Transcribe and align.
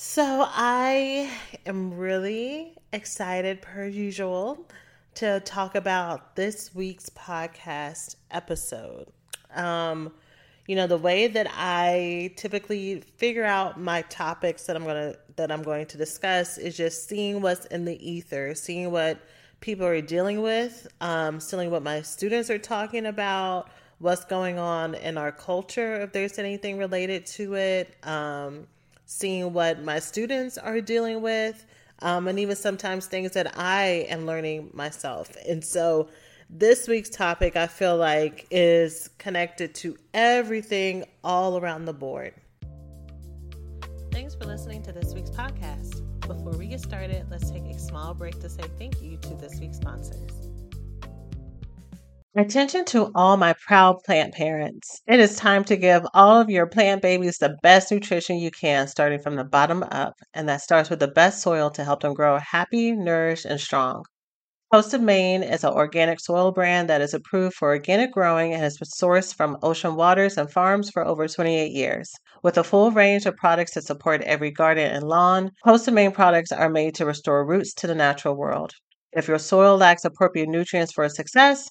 So, 0.00 0.46
I 0.46 1.28
am 1.66 1.92
really 1.92 2.72
excited, 2.92 3.60
per 3.60 3.84
usual, 3.84 4.64
to 5.16 5.40
talk 5.40 5.74
about 5.74 6.36
this 6.36 6.72
week's 6.72 7.10
podcast 7.10 8.14
episode. 8.30 9.08
Um, 9.56 10.12
you 10.68 10.76
know, 10.76 10.86
the 10.86 10.96
way 10.96 11.26
that 11.26 11.48
I 11.50 12.32
typically 12.36 13.00
figure 13.16 13.42
out 13.42 13.80
my 13.80 14.02
topics 14.02 14.66
that 14.66 14.76
I'm 14.76 14.84
gonna 14.84 15.16
that 15.34 15.50
I'm 15.50 15.64
going 15.64 15.86
to 15.86 15.98
discuss 15.98 16.58
is 16.58 16.76
just 16.76 17.08
seeing 17.08 17.40
what's 17.40 17.66
in 17.66 17.84
the 17.84 17.98
ether, 18.08 18.54
seeing 18.54 18.92
what 18.92 19.18
people 19.58 19.84
are 19.84 20.00
dealing 20.00 20.42
with, 20.42 20.86
um, 21.00 21.40
seeing 21.40 21.72
what 21.72 21.82
my 21.82 22.02
students 22.02 22.50
are 22.50 22.58
talking 22.58 23.06
about, 23.06 23.68
what's 23.98 24.24
going 24.24 24.60
on 24.60 24.94
in 24.94 25.18
our 25.18 25.32
culture, 25.32 26.02
if 26.02 26.12
there's 26.12 26.38
anything 26.38 26.78
related 26.78 27.26
to 27.26 27.54
it, 27.54 27.96
um, 28.06 28.68
seeing 29.08 29.54
what 29.54 29.82
my 29.82 29.98
students 29.98 30.58
are 30.58 30.82
dealing 30.82 31.22
with, 31.22 31.64
um, 32.00 32.28
and 32.28 32.38
even 32.38 32.54
sometimes 32.54 33.06
things 33.06 33.32
that 33.32 33.58
I 33.58 34.06
am 34.10 34.26
learning 34.26 34.70
myself. 34.74 35.34
And 35.48 35.64
so 35.64 36.10
this 36.50 36.86
week's 36.86 37.08
topic, 37.08 37.56
I 37.56 37.66
feel 37.66 37.96
like, 37.96 38.46
is 38.50 39.08
connected 39.16 39.74
to 39.76 39.96
everything 40.12 41.04
all 41.24 41.58
around 41.58 41.86
the 41.86 41.94
board. 41.94 42.34
Thanks 44.12 44.34
for 44.34 44.44
listening 44.44 44.82
to 44.82 44.92
this 44.92 45.14
week's 45.14 45.30
podcast. 45.30 46.04
Before 46.20 46.52
we 46.52 46.66
get 46.66 46.80
started, 46.80 47.26
let's 47.30 47.50
take 47.50 47.64
a 47.64 47.78
small 47.78 48.12
break 48.12 48.38
to 48.40 48.50
say 48.50 48.62
thank 48.78 49.00
you 49.00 49.16
to 49.16 49.34
this 49.36 49.58
week's 49.58 49.78
sponsors. 49.78 50.30
Attention 52.36 52.84
to 52.84 53.10
all 53.14 53.38
my 53.38 53.54
proud 53.66 54.02
plant 54.04 54.34
parents. 54.34 55.00
It 55.06 55.18
is 55.18 55.36
time 55.36 55.64
to 55.64 55.76
give 55.76 56.06
all 56.12 56.38
of 56.38 56.50
your 56.50 56.66
plant 56.66 57.00
babies 57.00 57.38
the 57.38 57.56
best 57.62 57.90
nutrition 57.90 58.36
you 58.36 58.50
can, 58.50 58.86
starting 58.86 59.18
from 59.18 59.36
the 59.36 59.44
bottom 59.44 59.82
up, 59.84 60.12
and 60.34 60.46
that 60.46 60.60
starts 60.60 60.90
with 60.90 61.00
the 61.00 61.08
best 61.08 61.40
soil 61.40 61.70
to 61.70 61.84
help 61.84 62.00
them 62.02 62.12
grow 62.12 62.38
happy, 62.38 62.92
nourished, 62.92 63.46
and 63.46 63.58
strong. 63.58 64.04
Coast 64.70 64.92
of 64.92 65.00
Maine 65.00 65.42
is 65.42 65.64
an 65.64 65.72
organic 65.72 66.20
soil 66.20 66.52
brand 66.52 66.90
that 66.90 67.00
is 67.00 67.14
approved 67.14 67.54
for 67.56 67.68
organic 67.68 68.12
growing 68.12 68.52
and 68.52 68.60
has 68.60 68.76
been 68.76 68.88
sourced 68.88 69.34
from 69.34 69.56
ocean 69.62 69.96
waters 69.96 70.36
and 70.36 70.52
farms 70.52 70.90
for 70.90 71.02
over 71.06 71.26
28 71.26 71.72
years. 71.72 72.12
With 72.42 72.58
a 72.58 72.62
full 72.62 72.90
range 72.90 73.24
of 73.24 73.36
products 73.36 73.72
to 73.72 73.80
support 73.80 74.20
every 74.20 74.50
garden 74.50 74.92
and 74.92 75.08
lawn, 75.08 75.52
Coast 75.64 75.88
of 75.88 75.94
Maine 75.94 76.12
products 76.12 76.52
are 76.52 76.68
made 76.68 76.94
to 76.96 77.06
restore 77.06 77.46
roots 77.46 77.72
to 77.76 77.86
the 77.86 77.94
natural 77.94 78.36
world. 78.36 78.74
If 79.12 79.28
your 79.28 79.38
soil 79.38 79.78
lacks 79.78 80.04
appropriate 80.04 80.50
nutrients 80.50 80.92
for 80.92 81.08
success, 81.08 81.70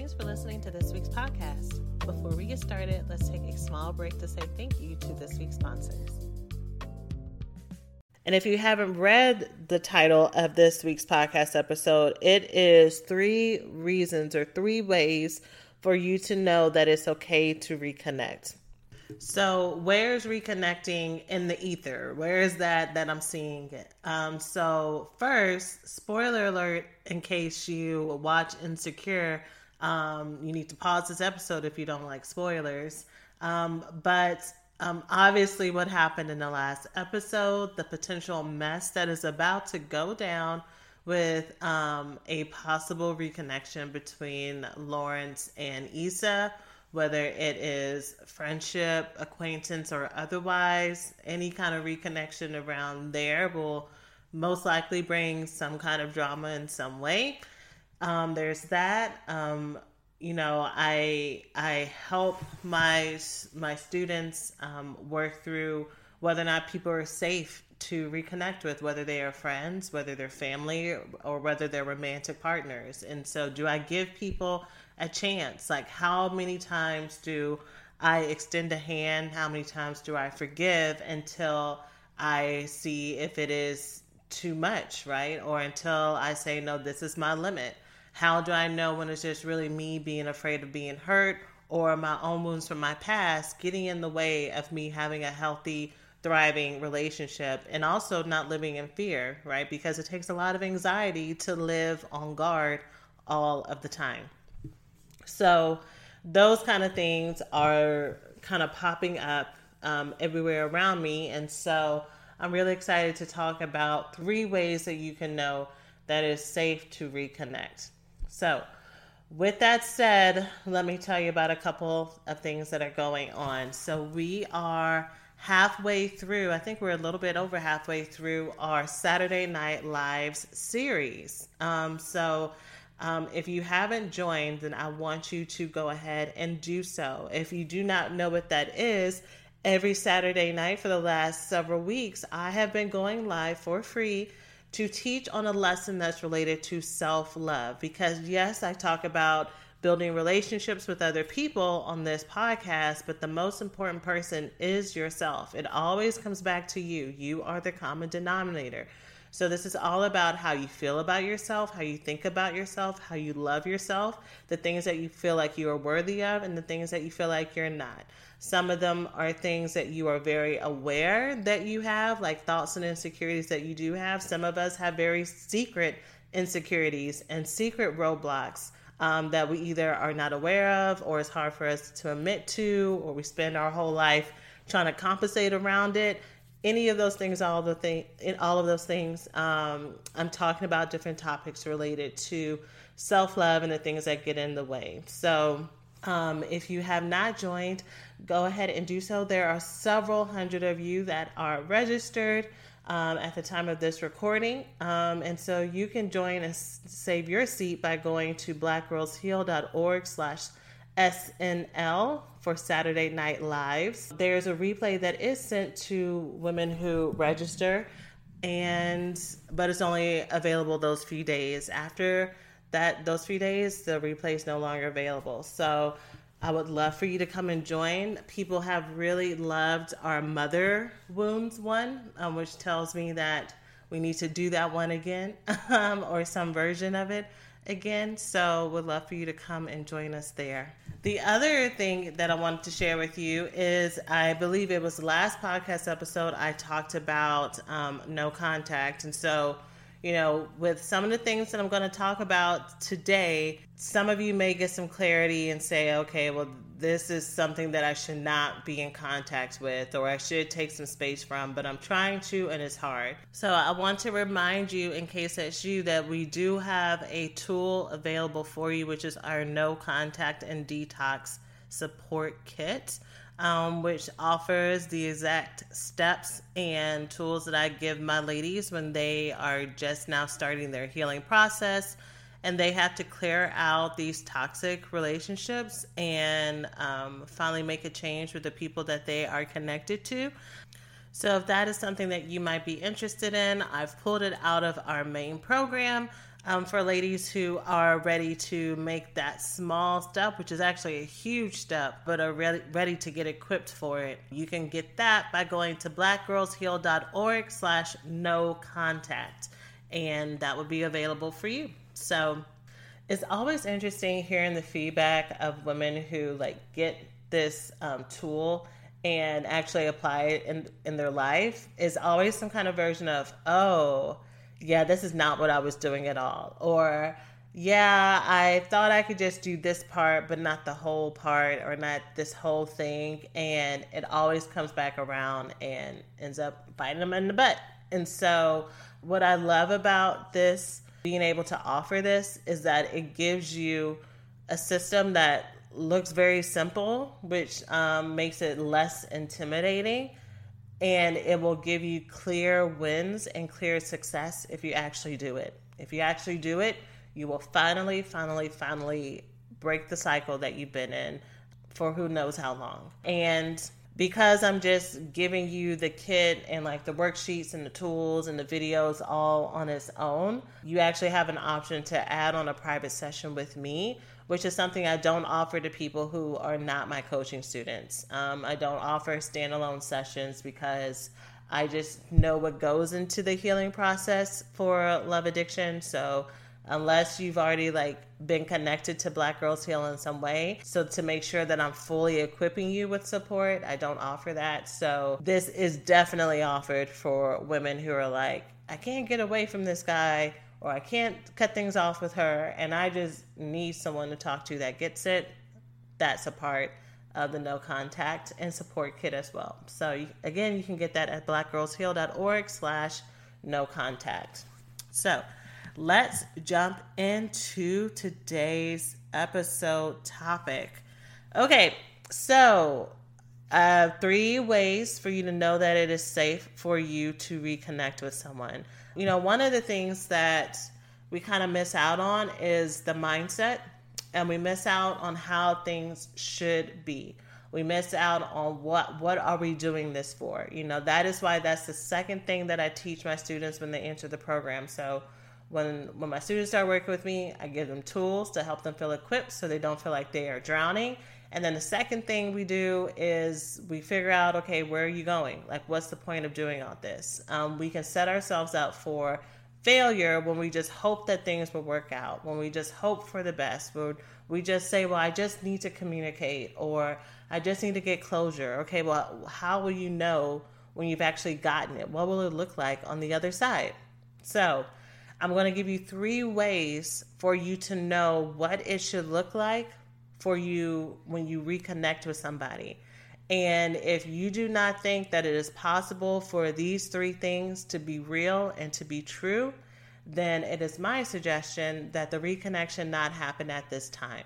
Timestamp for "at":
203.18-203.34, 326.06-326.18, 411.08-411.26, 493.50-493.68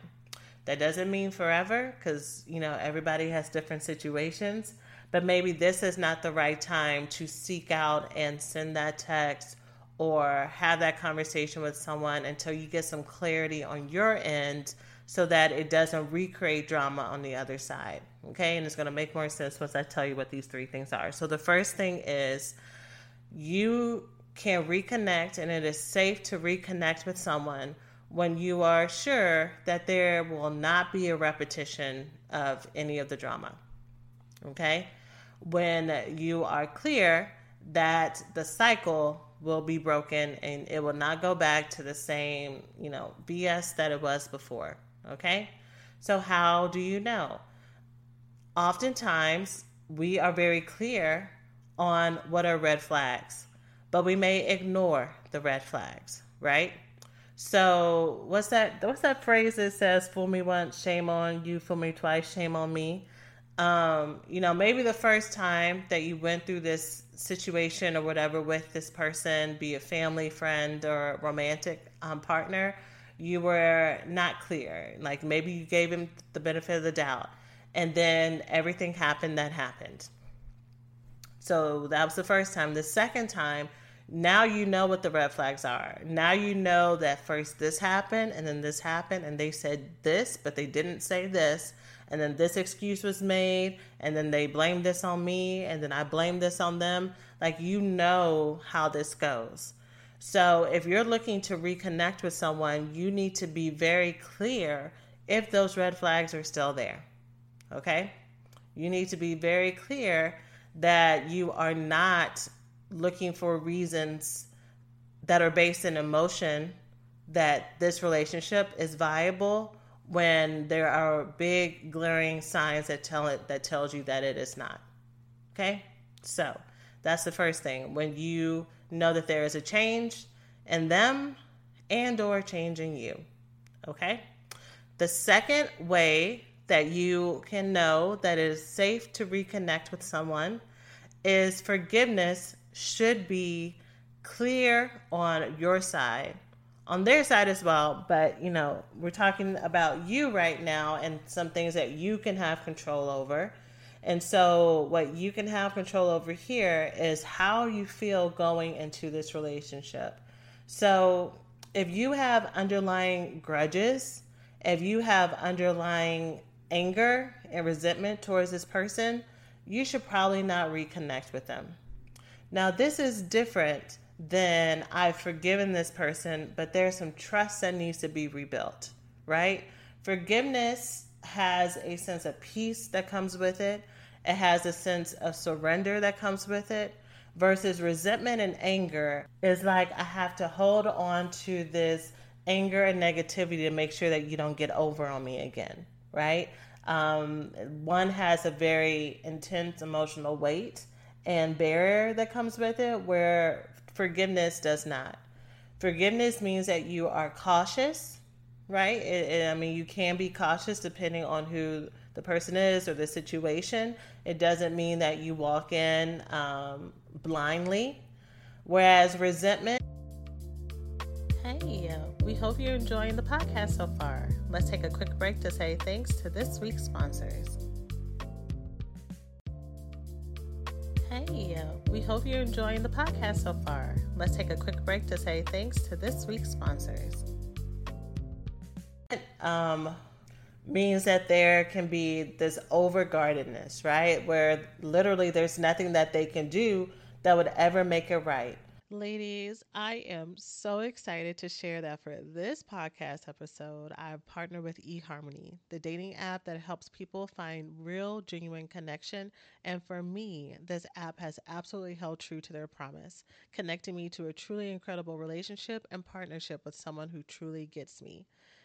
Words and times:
That 0.65 0.79
doesn't 0.79 1.11
mean 1.11 1.33
forever 1.33 1.95
because, 1.99 2.45
you 2.47 2.61
know, 2.61 2.79
everybody 2.81 3.29
has 3.31 3.49
different 3.51 3.83
situations, 3.83 4.75
but 5.11 5.25
maybe 5.25 5.53
this 5.53 5.83
is 5.83 5.99
not 5.99 6.23
the 6.23 6.33
right 6.33 6.59
time 6.59 7.09
to 7.09 7.27
seek 7.27 7.71
out 7.71 8.13
and 8.17 8.41
send 8.41 8.77
that 8.77 8.97
text 8.97 9.57
or 9.99 10.51
have 10.53 10.81
that 10.81 10.99
conversation 10.99 11.63
with 11.63 11.77
someone 11.77 12.25
until 12.25 12.53
you 12.53 12.67
get 12.67 12.85
some 12.85 13.03
clarity 13.03 13.63
on 13.63 13.89
your 13.89 14.17
end 14.17 14.75
so 15.07 15.27
that 15.27 15.53
it 15.53 15.71
doesn't 15.71 16.11
recreate 16.11 16.67
drama 16.67 17.03
on 17.03 17.23
the 17.23 17.35
other 17.35 17.59
side. 17.59 18.01
Okay, 18.29 18.57
and 18.57 18.67
it's 18.67 18.75
going 18.75 18.87
to 18.87 18.93
make 18.93 19.15
more 19.15 19.29
sense 19.29 19.61
once 19.61 19.77
I 19.77 19.83
tell 19.83 20.07
you 20.07 20.17
what 20.17 20.31
these 20.31 20.47
three 20.47 20.67
things 20.67 20.93
are. 20.93 21.13
So, 21.13 21.27
the 21.27 21.39
first 21.39 21.77
thing 21.77 21.99
is 22.07 22.55
you 23.35 24.09
can 24.35 24.65
reconnect, 24.65 25.39
and 25.39 25.51
it 25.51 25.65
is 25.65 25.79
safe 25.79 26.23
to 26.25 26.39
reconnect 26.39 27.07
with 27.07 27.19
someone 27.19 27.75
when 28.09 28.39
you 28.39 28.63
are 28.63 28.89
sure 28.89 29.53
that 29.67 29.87
there 29.87 30.25
will 30.25 30.51
not 30.51 30.93
be 30.93 31.09
a 31.09 31.17
repetition 31.17 32.11
of 32.31 32.67
any 32.75 32.99
of 32.99 33.09
the 33.09 33.17
drama. 33.17 33.53
Okay, 34.47 34.89
when 35.41 36.17
you 36.19 36.45
are 36.45 36.67
clear 36.67 37.31
that 37.73 38.23
the 38.35 38.45
cycle 38.45 39.21
will 39.45 39.61
be 39.61 39.79
broken 39.79 40.35
and 40.43 40.69
it 40.69 40.83
will 40.83 40.95
not 40.95 41.23
go 41.23 41.35
back 41.35 41.71
to 41.71 41.83
the 41.83 41.95
same, 41.95 42.63
you 42.81 42.91
know, 42.91 43.15
BS 43.27 43.77
that 43.77 43.93
it 43.93 44.01
was 44.01 44.27
before. 44.27 44.77
Okay? 45.11 45.51
So, 46.01 46.19
how 46.19 46.69
do 46.69 46.81
you 46.81 47.01
know? 47.01 47.41
Oftentimes, 48.57 49.65
we 49.89 50.19
are 50.19 50.33
very 50.33 50.61
clear 50.61 51.31
on 51.79 52.19
what 52.29 52.47
are 52.47 52.57
red 52.57 52.81
flags, 52.81 53.47
but 53.91 54.05
we 54.05 54.17
may 54.17 54.47
ignore 54.47 55.11
the 55.31 55.41
red 55.41 55.63
flags, 55.63 56.23
right? 56.41 56.73
So, 57.37 58.25
what's 58.27 58.49
that? 58.49 58.83
What's 58.83 59.01
that 59.01 59.25
phrase 59.25 59.57
that 59.57 59.73
says, 59.73 60.09
"Fool 60.09 60.29
me 60.29 60.41
once, 60.43 60.81
shame 60.81 61.09
on 61.09 61.45
you; 61.45 61.59
fool 61.59 61.77
me 61.77 61.93
twice, 61.93 62.33
shame 62.33 62.55
on 62.55 62.73
me." 62.73 63.09
Um, 63.57 64.21
you 64.29 64.41
know, 64.41 64.53
maybe 64.53 64.83
the 64.83 64.93
first 64.93 65.33
time 65.33 65.85
that 65.89 66.03
you 66.03 66.17
went 66.17 66.45
through 66.45 66.61
this 66.61 67.05
situation 67.15 67.97
or 67.97 68.03
whatever 68.03 68.41
with 68.43 68.73
this 68.73 68.91
person, 68.91 69.57
be 69.61 69.75
a 69.77 69.81
family, 69.81 70.29
friend, 70.29 70.85
or 70.85 71.21
romantic 71.23 71.87
um, 72.03 72.21
partner, 72.21 72.75
you 73.19 73.41
were 73.41 73.99
not 74.07 74.41
clear. 74.41 74.97
Like 74.99 75.23
maybe 75.23 75.53
you 75.53 75.65
gave 75.65 75.93
him 75.93 76.11
the 76.33 76.41
benefit 76.41 76.79
of 76.79 76.83
the 76.83 76.93
doubt, 76.93 77.31
and 77.75 77.95
then 77.95 78.43
everything 78.49 78.93
happened 78.93 79.39
that 79.39 79.53
happened. 79.53 80.09
So 81.39 81.87
that 81.89 82.05
was 82.05 82.15
the 82.15 82.25
first 82.25 82.55
time. 82.55 82.75
The 82.75 82.83
second 82.83 83.29
time, 83.29 83.69
now 84.09 84.45
you 84.45 84.67
know 84.67 84.87
what 84.87 85.03
the 85.03 85.11
red 85.11 85.31
flags 85.31 85.65
are. 85.65 86.01
Now 86.05 86.33
you 86.33 86.55
know 86.55 86.97
that 86.97 87.25
first 87.25 87.59
this 87.59 87.79
happened, 87.79 88.33
and 88.33 88.47
then 88.47 88.63
this 88.63 88.81
happened, 88.81 89.25
and 89.25 89.39
they 89.39 89.53
said 89.53 89.91
this, 90.03 90.37
but 90.43 90.57
they 90.57 90.67
didn't 90.67 91.01
say 91.01 91.27
this. 91.27 91.73
And 92.15 92.23
then 92.23 92.37
this 92.37 92.57
excuse 92.57 93.03
was 93.03 93.21
made, 93.21 93.81
and 93.99 94.17
then 94.17 94.31
they 94.31 94.47
blamed 94.47 94.85
this 94.85 95.03
on 95.03 95.25
me, 95.25 95.65
and 95.65 95.83
then 95.83 95.91
I 95.91 96.05
blamed 96.05 96.41
this 96.41 96.61
on 96.61 96.79
them. 96.79 97.13
Like, 97.41 97.59
you 97.59 97.81
know 97.81 98.61
how 98.69 98.89
this 98.89 99.17
goes. 99.17 99.75
So 100.21 100.63
if 100.73 100.87
you're 100.87 101.03
looking 101.03 101.41
to 101.41 101.59
reconnect 101.59 102.23
with 102.23 102.33
someone, 102.33 102.95
you 102.95 103.11
need 103.11 103.35
to 103.35 103.49
be 103.49 103.69
very 103.69 104.13
clear 104.13 104.93
if 105.27 105.51
those 105.51 105.77
red 105.77 105.99
flags 105.99 106.35
are 106.35 106.45
still 106.45 106.73
there. 106.73 107.05
Okay? 107.73 108.13
You 108.77 108.91
need 108.91 109.09
to 109.09 109.17
be 109.17 109.35
very 109.35 109.73
clear 109.73 110.39
that 110.77 111.29
you 111.31 111.51
are 111.51 111.75
not 111.75 112.47
looking 112.93 113.33
for 113.33 113.59
reasons 113.59 114.47
that 115.27 115.43
are 115.43 115.51
based 115.51 115.85
in 115.85 115.97
emotion 115.97 116.75
that 117.27 117.71
this 117.81 118.05
relationship 118.05 118.69
is 118.79 118.95
viable 118.95 119.75
when 120.09 120.69
there 120.69 120.89
are 120.89 121.25
big 121.25 121.91
glaring 121.91 122.41
signs 122.41 122.89
that 122.89 123.05
tell 123.05 123.27
it 123.29 123.49
that 123.49 123.65
tells 123.65 123.95
you 123.95 124.03
that 124.05 124.23
it 124.23 124.37
is 124.37 124.57
not. 124.57 124.81
Okay? 125.55 125.83
So, 126.23 126.59
that's 127.03 127.25
the 127.25 127.33
first 127.33 127.63
thing. 127.63 127.95
When 127.95 128.17
you 128.17 128.67
know 128.91 129.13
that 129.13 129.27
there 129.27 129.45
is 129.45 129.55
a 129.55 129.61
change 129.61 130.27
in 130.67 130.89
them 130.89 131.37
and 131.91 132.21
or 132.21 132.43
changing 132.43 132.97
you. 132.97 133.21
Okay? 133.87 134.21
The 134.99 135.09
second 135.09 135.69
way 135.81 136.45
that 136.67 136.87
you 136.87 137.43
can 137.47 137.73
know 137.73 138.17
that 138.23 138.39
it 138.39 138.51
is 138.53 138.67
safe 138.67 139.13
to 139.15 139.27
reconnect 139.27 139.91
with 139.91 140.03
someone 140.03 140.61
is 141.25 141.61
forgiveness 141.61 142.57
should 142.73 143.29
be 143.29 143.77
clear 144.23 144.91
on 145.13 145.57
your 145.59 145.81
side 145.81 146.37
on 146.87 147.05
their 147.05 147.25
side 147.25 147.49
as 147.49 147.65
well 147.65 148.05
but 148.09 148.43
you 148.43 148.51
know 148.51 148.83
we're 148.99 149.11
talking 149.11 149.57
about 149.63 150.07
you 150.07 150.31
right 150.31 150.63
now 150.63 150.97
and 150.97 151.19
some 151.27 151.51
things 151.51 151.75
that 151.75 151.91
you 151.93 152.19
can 152.19 152.37
have 152.37 152.63
control 152.65 153.09
over 153.09 153.53
and 154.07 154.23
so, 154.23 154.83
what 154.91 155.17
you 155.17 155.33
can 155.33 155.47
have 155.47 155.73
control 155.73 156.11
over 156.11 156.33
here 156.33 156.93
is 156.99 157.23
how 157.23 157.65
you 157.65 157.87
feel 157.87 158.29
going 158.29 158.77
into 158.77 159.11
this 159.11 159.35
relationship. 159.35 160.21
So, 160.67 161.33
if 161.73 161.89
you 161.89 162.13
have 162.13 162.51
underlying 162.55 163.41
grudges, 163.41 164.23
if 164.63 164.83
you 164.83 165.01
have 165.01 165.33
underlying 165.35 166.41
anger 166.71 167.35
and 167.51 167.65
resentment 167.65 168.21
towards 168.21 168.51
this 168.51 168.67
person, 168.67 169.25
you 169.67 169.87
should 169.87 170.07
probably 170.07 170.43
not 170.43 170.69
reconnect 170.69 171.33
with 171.33 171.47
them. 171.47 171.75
Now, 172.51 172.71
this 172.71 172.99
is 172.99 173.23
different 173.23 173.99
than 174.19 174.85
I've 174.93 175.17
forgiven 175.17 175.73
this 175.73 175.91
person, 175.91 176.53
but 176.57 176.73
there's 176.73 176.97
some 176.97 177.13
trust 177.13 177.61
that 177.63 177.75
needs 177.75 177.99
to 177.99 178.09
be 178.09 178.29
rebuilt, 178.29 178.91
right? 179.27 179.65
Forgiveness 180.03 181.07
has 181.25 181.77
a 181.79 181.97
sense 181.97 182.25
of 182.25 182.39
peace 182.41 182.89
that 182.89 183.09
comes 183.09 183.37
with 183.37 183.61
it. 183.61 183.83
It 184.25 184.35
has 184.35 184.67
a 184.67 184.73
sense 184.73 185.15
of 185.15 185.35
surrender 185.35 186.01
that 186.01 186.19
comes 186.19 186.47
with 186.47 186.71
it. 186.71 186.95
Versus 187.37 187.83
resentment 187.83 188.41
and 188.41 188.57
anger 188.61 189.27
is 189.43 189.65
like 189.65 189.91
I 189.99 190.05
have 190.05 190.37
to 190.37 190.47
hold 190.47 190.87
on 190.87 191.33
to 191.33 191.65
this 191.65 192.13
anger 192.47 192.85
and 192.85 193.03
negativity 193.03 193.67
to 193.69 193.71
make 193.71 193.91
sure 193.91 194.09
that 194.11 194.27
you 194.27 194.37
don't 194.37 194.57
get 194.57 194.71
over 194.71 195.07
on 195.09 195.25
me 195.25 195.41
again, 195.41 195.85
right? 196.13 196.49
Um, 196.87 197.51
one 197.83 198.09
has 198.11 198.47
a 198.47 198.53
very 198.53 199.21
intense 199.25 199.83
emotional 199.83 200.37
weight 200.37 200.85
and 201.27 201.57
barrier 201.57 202.15
that 202.15 202.33
comes 202.33 202.59
with 202.59 202.79
it, 202.79 203.01
where 203.01 203.74
forgiveness 203.95 204.61
does 204.61 204.87
not. 204.87 205.19
Forgiveness 205.79 206.41
means 206.41 206.67
that 206.67 206.87
you 206.87 207.09
are 207.09 207.31
cautious, 207.31 208.19
right? 208.69 208.99
It, 208.99 209.31
it, 209.31 209.51
I 209.51 209.55
mean, 209.55 209.77
you 209.77 209.85
can 209.85 210.17
be 210.17 210.29
cautious 210.29 210.79
depending 210.81 211.25
on 211.25 211.45
who 211.45 211.89
the 212.15 212.23
person 212.23 212.57
is 212.57 212.89
or 212.89 212.95
the 212.95 213.07
situation. 213.07 213.95
It 214.25 214.39
doesn't 214.39 214.75
mean 214.75 214.99
that 215.01 215.19
you 215.19 215.35
walk 215.35 215.73
in 215.73 216.23
um, 216.31 216.93
blindly. 217.23 218.01
Whereas 218.65 219.19
resentment, 219.19 219.83
Hey, 221.43 221.95
we 222.25 222.35
hope 222.35 222.59
you're 222.59 222.75
enjoying 222.75 223.17
the 223.17 223.23
podcast 223.23 223.77
so 223.77 223.87
far. 223.99 224.31
Let's 224.49 224.71
take 224.71 224.83
a 224.83 224.89
quick 224.89 225.19
break 225.19 225.41
to 225.41 225.51
say 225.51 225.77
thanks 225.81 226.15
to 226.23 226.31
this 226.31 226.59
week's 226.59 226.85
sponsors. 226.85 227.64
Hey, 231.35 231.61
we 231.91 232.01
hope 232.01 232.25
you're 232.25 232.43
enjoying 232.43 232.85
the 232.85 232.89
podcast 232.89 233.43
so 233.43 233.55
far. 233.67 233.97
Let's 234.17 234.37
take 234.37 234.51
a 234.51 234.57
quick 234.57 234.85
break 234.85 235.05
to 235.09 235.19
say 235.19 235.43
thanks 235.49 235.83
to 235.89 235.97
this 235.97 236.27
week's 236.29 236.53
sponsors. 236.53 237.25
Um, 239.41 239.97
means 240.65 241.03
that 241.05 241.27
there 241.27 241.65
can 241.65 241.89
be 241.89 242.23
this 242.23 242.61
overguardedness, 242.71 243.85
right? 243.85 244.25
Where 244.25 244.69
literally 244.81 245.31
there's 245.31 245.59
nothing 245.59 245.93
that 245.95 246.13
they 246.13 246.25
can 246.25 246.49
do 246.49 246.89
that 247.25 247.37
would 247.37 247.51
ever 247.57 247.83
make 247.83 248.13
it 248.13 248.19
right. 248.19 248.57
Ladies, 248.95 249.65
I 249.75 249.95
am 250.07 250.37
so 250.39 250.79
excited 250.79 251.37
to 251.39 251.49
share 251.49 251.81
that 251.81 251.99
for 252.01 252.21
this 252.23 252.63
podcast 252.63 253.29
episode, 253.29 253.93
I've 253.99 254.25
partnered 254.27 254.63
with 254.63 254.81
eHarmony, 254.87 255.59
the 255.69 255.81
dating 255.81 256.15
app 256.15 256.45
that 256.45 256.61
helps 256.61 256.89
people 256.89 257.27
find 257.27 257.73
real, 257.77 258.21
genuine 258.21 258.69
connection. 258.69 259.33
And 259.65 259.83
for 259.83 260.01
me, 260.03 260.57
this 260.65 260.87
app 260.95 261.19
has 261.19 261.41
absolutely 261.49 261.95
held 261.95 262.21
true 262.21 262.41
to 262.43 262.53
their 262.53 262.69
promise, 262.69 263.25
connecting 263.53 263.97
me 263.97 264.09
to 264.11 264.29
a 264.29 264.33
truly 264.33 264.71
incredible 264.71 265.19
relationship 265.19 265.87
and 265.91 266.07
partnership 266.07 266.65
with 266.65 266.77
someone 266.77 267.09
who 267.09 267.23
truly 267.25 267.67
gets 267.67 268.01
me. 268.01 268.27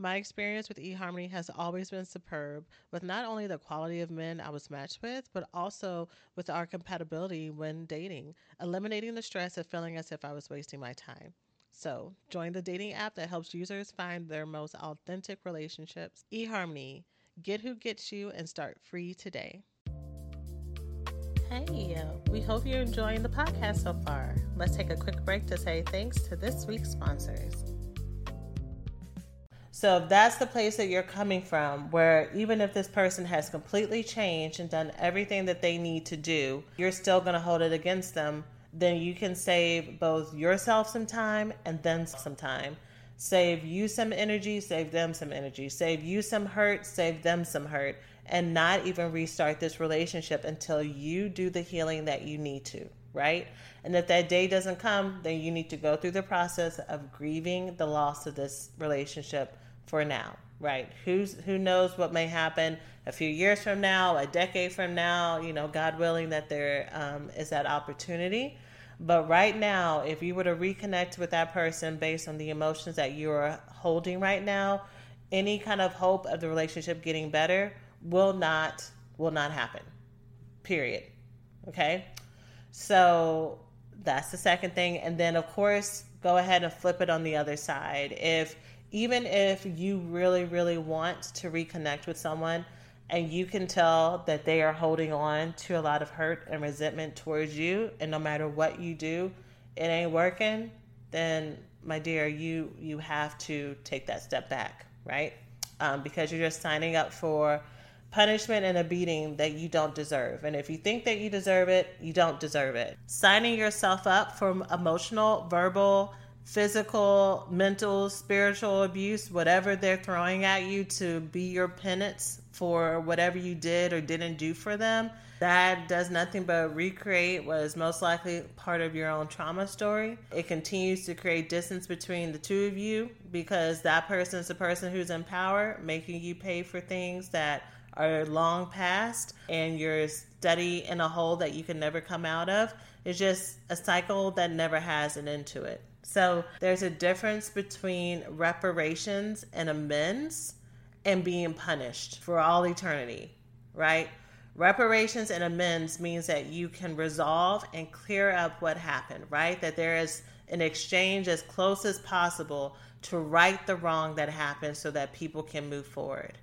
My 0.00 0.14
experience 0.14 0.68
with 0.68 0.78
eHarmony 0.78 1.28
has 1.32 1.50
always 1.56 1.90
been 1.90 2.04
superb, 2.04 2.64
with 2.92 3.02
not 3.02 3.24
only 3.24 3.48
the 3.48 3.58
quality 3.58 4.00
of 4.00 4.12
men 4.12 4.40
I 4.40 4.48
was 4.48 4.70
matched 4.70 5.02
with, 5.02 5.28
but 5.32 5.48
also 5.52 6.08
with 6.36 6.48
our 6.48 6.66
compatibility 6.66 7.50
when 7.50 7.84
dating, 7.86 8.36
eliminating 8.62 9.16
the 9.16 9.22
stress 9.22 9.58
of 9.58 9.66
feeling 9.66 9.96
as 9.96 10.12
if 10.12 10.24
I 10.24 10.32
was 10.32 10.48
wasting 10.48 10.78
my 10.78 10.92
time. 10.92 11.34
So, 11.72 12.14
join 12.30 12.52
the 12.52 12.62
dating 12.62 12.92
app 12.92 13.16
that 13.16 13.28
helps 13.28 13.52
users 13.52 13.90
find 13.90 14.28
their 14.28 14.46
most 14.46 14.76
authentic 14.76 15.40
relationships. 15.44 16.24
eHarmony, 16.32 17.02
get 17.42 17.60
who 17.60 17.74
gets 17.74 18.12
you 18.12 18.30
and 18.30 18.48
start 18.48 18.78
free 18.80 19.14
today. 19.14 19.62
Hey, 21.50 22.04
we 22.30 22.40
hope 22.40 22.64
you're 22.64 22.82
enjoying 22.82 23.24
the 23.24 23.28
podcast 23.28 23.82
so 23.82 23.94
far. 23.94 24.36
Let's 24.54 24.76
take 24.76 24.90
a 24.90 24.96
quick 24.96 25.24
break 25.24 25.46
to 25.46 25.58
say 25.58 25.82
thanks 25.86 26.22
to 26.28 26.36
this 26.36 26.66
week's 26.66 26.90
sponsors. 26.90 27.74
So, 29.80 29.98
if 29.98 30.08
that's 30.08 30.38
the 30.38 30.46
place 30.46 30.76
that 30.76 30.88
you're 30.88 31.04
coming 31.04 31.40
from, 31.40 31.90
where 31.92 32.32
even 32.34 32.60
if 32.60 32.74
this 32.74 32.88
person 32.88 33.24
has 33.26 33.48
completely 33.48 34.02
changed 34.02 34.58
and 34.58 34.68
done 34.68 34.90
everything 34.98 35.44
that 35.44 35.62
they 35.62 35.78
need 35.78 36.04
to 36.06 36.16
do, 36.16 36.64
you're 36.76 36.90
still 36.90 37.20
going 37.20 37.34
to 37.34 37.40
hold 37.40 37.62
it 37.62 37.72
against 37.72 38.14
them 38.14 38.42
then 38.72 39.00
you 39.00 39.14
can 39.14 39.34
save 39.34 39.98
both 39.98 40.34
yourself 40.34 40.88
some 40.88 41.06
time 41.06 41.52
and 41.64 41.82
them 41.82 42.06
some 42.06 42.36
time. 42.36 42.76
Save 43.16 43.64
you 43.64 43.88
some 43.88 44.12
energy, 44.12 44.60
save 44.60 44.92
them 44.92 45.12
some 45.12 45.32
energy. 45.32 45.68
Save 45.68 46.04
you 46.04 46.22
some 46.22 46.46
hurt, 46.46 46.86
save 46.86 47.22
them 47.22 47.44
some 47.44 47.66
hurt. 47.66 47.96
And 48.26 48.52
not 48.52 48.86
even 48.86 49.10
restart 49.10 49.58
this 49.58 49.80
relationship 49.80 50.44
until 50.44 50.82
you 50.82 51.28
do 51.28 51.50
the 51.50 51.62
healing 51.62 52.04
that 52.04 52.22
you 52.22 52.36
need 52.36 52.64
to, 52.66 52.86
right? 53.14 53.48
And 53.84 53.96
if 53.96 54.06
that 54.08 54.28
day 54.28 54.46
doesn't 54.46 54.78
come, 54.78 55.20
then 55.22 55.40
you 55.40 55.50
need 55.50 55.70
to 55.70 55.78
go 55.78 55.96
through 55.96 56.10
the 56.10 56.22
process 56.22 56.78
of 56.78 57.10
grieving 57.10 57.74
the 57.76 57.86
loss 57.86 58.26
of 58.26 58.34
this 58.34 58.68
relationship 58.78 59.56
for 59.88 60.04
now, 60.04 60.36
right? 60.60 60.88
Who's 61.04 61.34
who 61.34 61.58
knows 61.58 61.96
what 61.96 62.12
may 62.12 62.26
happen 62.26 62.78
a 63.06 63.12
few 63.12 63.28
years 63.28 63.62
from 63.62 63.80
now, 63.80 64.18
a 64.18 64.26
decade 64.26 64.72
from 64.72 64.94
now, 64.94 65.40
you 65.40 65.52
know, 65.52 65.66
God 65.66 65.98
willing 65.98 66.28
that 66.30 66.48
there 66.48 66.90
um, 66.92 67.30
is 67.36 67.48
that 67.50 67.66
opportunity. 67.66 68.58
But 69.00 69.28
right 69.28 69.56
now, 69.56 70.00
if 70.00 70.22
you 70.22 70.34
were 70.34 70.44
to 70.44 70.56
reconnect 70.56 71.18
with 71.18 71.30
that 71.30 71.52
person 71.52 71.96
based 71.96 72.28
on 72.28 72.36
the 72.36 72.50
emotions 72.50 72.96
that 72.96 73.14
you're 73.14 73.58
holding 73.68 74.20
right 74.20 74.44
now, 74.44 74.82
any 75.32 75.58
kind 75.58 75.80
of 75.80 75.92
hope 75.92 76.26
of 76.26 76.40
the 76.40 76.48
relationship 76.48 77.02
getting 77.02 77.30
better 77.30 77.72
will 78.02 78.32
not 78.32 78.88
will 79.16 79.30
not 79.30 79.52
happen. 79.52 79.82
Period. 80.62 81.04
Okay? 81.66 82.04
So 82.70 83.60
that's 84.04 84.30
the 84.30 84.36
second 84.36 84.74
thing 84.74 84.98
and 84.98 85.18
then 85.18 85.34
of 85.34 85.46
course 85.48 86.04
go 86.22 86.36
ahead 86.36 86.62
and 86.62 86.72
flip 86.72 87.00
it 87.00 87.10
on 87.10 87.22
the 87.22 87.36
other 87.36 87.56
side. 87.56 88.12
If 88.12 88.56
even 88.90 89.26
if 89.26 89.66
you 89.66 89.98
really 89.98 90.44
really 90.44 90.78
want 90.78 91.22
to 91.34 91.50
reconnect 91.50 92.06
with 92.06 92.16
someone, 92.16 92.64
and 93.10 93.30
you 93.30 93.46
can 93.46 93.66
tell 93.66 94.22
that 94.26 94.44
they 94.44 94.62
are 94.62 94.72
holding 94.72 95.12
on 95.12 95.52
to 95.54 95.78
a 95.78 95.80
lot 95.80 96.02
of 96.02 96.10
hurt 96.10 96.46
and 96.50 96.60
resentment 96.60 97.16
towards 97.16 97.56
you 97.56 97.90
and 98.00 98.10
no 98.10 98.18
matter 98.18 98.46
what 98.46 98.78
you 98.78 98.94
do 98.94 99.30
it 99.76 99.84
ain't 99.84 100.10
working 100.10 100.70
then 101.10 101.56
my 101.82 101.98
dear 101.98 102.26
you 102.26 102.70
you 102.78 102.98
have 102.98 103.38
to 103.38 103.74
take 103.82 104.06
that 104.06 104.22
step 104.22 104.50
back 104.50 104.84
right? 105.08 105.32
Um, 105.80 106.02
because 106.02 106.30
you're 106.30 106.40
just 106.40 106.60
signing 106.60 106.96
up 106.96 107.12
for 107.12 107.60
punishment 108.10 108.64
and 108.64 108.78
a 108.78 108.84
beating 108.84 109.36
that 109.36 109.52
you 109.52 109.68
don't 109.68 109.94
deserve. 109.94 110.44
And 110.44 110.56
if 110.56 110.70
you 110.70 110.76
think 110.76 111.04
that 111.04 111.18
you 111.18 111.30
deserve 111.30 111.68
it 111.68 111.88
you 112.00 112.12
don't 112.12 112.38
deserve 112.38 112.76
it. 112.76 112.96
Signing 113.06 113.58
yourself 113.58 114.06
up 114.06 114.38
for 114.38 114.62
emotional 114.72 115.46
verbal 115.48 116.12
physical, 116.48 117.46
mental, 117.50 118.08
spiritual 118.08 118.84
abuse, 118.84 119.30
whatever 119.30 119.76
they're 119.76 119.98
throwing 119.98 120.44
at 120.44 120.64
you 120.64 120.82
to 120.82 121.20
be 121.20 121.42
your 121.42 121.68
penance 121.68 122.40
for 122.52 123.00
whatever 123.00 123.36
you 123.36 123.54
did 123.54 123.92
or 123.92 124.00
didn't 124.00 124.38
do 124.38 124.54
for 124.54 124.78
them, 124.78 125.10
that 125.40 125.88
does 125.88 126.10
nothing 126.10 126.44
but 126.44 126.74
recreate 126.74 127.44
what 127.44 127.58
is 127.60 127.76
most 127.76 128.00
likely 128.00 128.40
part 128.56 128.80
of 128.80 128.94
your 128.94 129.10
own 129.10 129.28
trauma 129.28 129.66
story. 129.66 130.16
It 130.34 130.48
continues 130.48 131.04
to 131.04 131.14
create 131.14 131.50
distance 131.50 131.86
between 131.86 132.32
the 132.32 132.38
two 132.38 132.64
of 132.64 132.78
you 132.78 133.10
because 133.30 133.82
that 133.82 134.08
person 134.08 134.40
is 134.40 134.48
the 134.48 134.54
person 134.54 134.90
who's 134.90 135.10
in 135.10 135.24
power, 135.24 135.78
making 135.84 136.22
you 136.22 136.34
pay 136.34 136.62
for 136.62 136.80
things 136.80 137.28
that 137.28 137.64
are 137.92 138.24
long 138.24 138.70
past 138.70 139.34
and 139.50 139.78
you're 139.78 140.08
study 140.08 140.84
in 140.88 141.02
a 141.02 141.08
hole 141.08 141.36
that 141.36 141.52
you 141.52 141.62
can 141.62 141.78
never 141.78 142.00
come 142.00 142.24
out 142.24 142.48
of. 142.48 142.72
It's 143.04 143.18
just 143.18 143.58
a 143.68 143.76
cycle 143.76 144.30
that 144.32 144.50
never 144.50 144.80
has 144.80 145.18
an 145.18 145.28
end 145.28 145.46
to 145.48 145.64
it. 145.64 145.82
So 146.08 146.42
there's 146.60 146.80
a 146.80 146.88
difference 146.88 147.50
between 147.50 148.24
reparations 148.30 149.44
and 149.52 149.68
amends 149.68 150.54
and 151.04 151.22
being 151.22 151.52
punished 151.52 152.20
for 152.20 152.38
all 152.38 152.64
eternity, 152.64 153.30
right? 153.74 154.08
Reparations 154.54 155.30
and 155.30 155.44
amends 155.44 156.00
means 156.00 156.26
that 156.26 156.46
you 156.46 156.70
can 156.70 156.96
resolve 156.96 157.62
and 157.74 157.92
clear 157.92 158.30
up 158.30 158.62
what 158.62 158.78
happened, 158.78 159.26
right? 159.28 159.60
That 159.60 159.76
there 159.76 159.98
is 159.98 160.22
an 160.48 160.62
exchange 160.62 161.28
as 161.28 161.42
close 161.42 161.84
as 161.84 161.98
possible 161.98 162.76
to 163.02 163.18
right 163.18 163.64
the 163.66 163.76
wrong 163.76 164.14
that 164.14 164.30
happened 164.30 164.78
so 164.78 164.90
that 164.90 165.12
people 165.12 165.42
can 165.42 165.68
move 165.68 165.86
forward. 165.86 166.38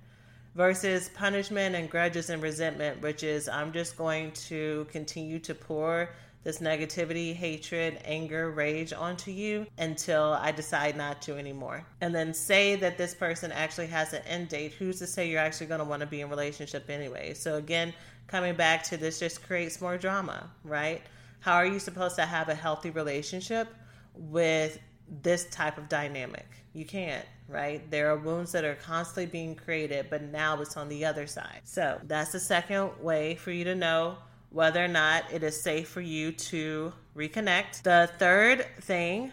Versus 0.54 1.08
punishment 1.08 1.74
and 1.74 1.90
grudges 1.90 2.30
and 2.30 2.40
resentment, 2.40 3.00
which 3.00 3.24
is 3.24 3.48
I'm 3.48 3.72
just 3.72 3.98
going 3.98 4.30
to 4.48 4.86
continue 4.92 5.40
to 5.40 5.56
pour 5.56 6.10
this 6.46 6.60
negativity, 6.60 7.34
hatred, 7.34 7.98
anger, 8.04 8.52
rage 8.52 8.92
onto 8.92 9.32
you 9.32 9.66
until 9.78 10.38
I 10.40 10.52
decide 10.52 10.96
not 10.96 11.20
to 11.22 11.36
anymore. 11.36 11.84
And 12.00 12.14
then 12.14 12.32
say 12.32 12.76
that 12.76 12.96
this 12.96 13.16
person 13.16 13.50
actually 13.50 13.88
has 13.88 14.12
an 14.12 14.22
end 14.28 14.50
date. 14.50 14.72
Who's 14.74 15.00
to 15.00 15.08
say 15.08 15.28
you're 15.28 15.40
actually 15.40 15.66
going 15.66 15.80
to 15.80 15.84
want 15.84 16.02
to 16.02 16.06
be 16.06 16.20
in 16.20 16.30
relationship 16.30 16.88
anyway? 16.88 17.34
So 17.34 17.56
again, 17.56 17.92
coming 18.28 18.54
back 18.54 18.84
to 18.84 18.96
this 18.96 19.18
just 19.18 19.44
creates 19.44 19.80
more 19.80 19.98
drama, 19.98 20.48
right? 20.62 21.02
How 21.40 21.54
are 21.54 21.66
you 21.66 21.80
supposed 21.80 22.14
to 22.14 22.22
have 22.22 22.48
a 22.48 22.54
healthy 22.54 22.90
relationship 22.90 23.66
with 24.14 24.78
this 25.20 25.46
type 25.46 25.78
of 25.78 25.88
dynamic? 25.88 26.46
You 26.74 26.84
can't, 26.84 27.26
right? 27.48 27.90
There 27.90 28.08
are 28.08 28.18
wounds 28.18 28.52
that 28.52 28.64
are 28.64 28.76
constantly 28.76 29.26
being 29.26 29.56
created, 29.56 30.06
but 30.10 30.22
now 30.22 30.60
it's 30.60 30.76
on 30.76 30.88
the 30.88 31.06
other 31.06 31.26
side. 31.26 31.62
So 31.64 32.00
that's 32.04 32.30
the 32.30 32.38
second 32.38 32.90
way 33.00 33.34
for 33.34 33.50
you 33.50 33.64
to 33.64 33.74
know 33.74 34.18
whether 34.50 34.84
or 34.84 34.88
not 34.88 35.24
it 35.32 35.42
is 35.42 35.60
safe 35.60 35.88
for 35.88 36.00
you 36.00 36.32
to 36.32 36.92
reconnect. 37.16 37.82
The 37.82 38.10
third 38.18 38.66
thing, 38.80 39.32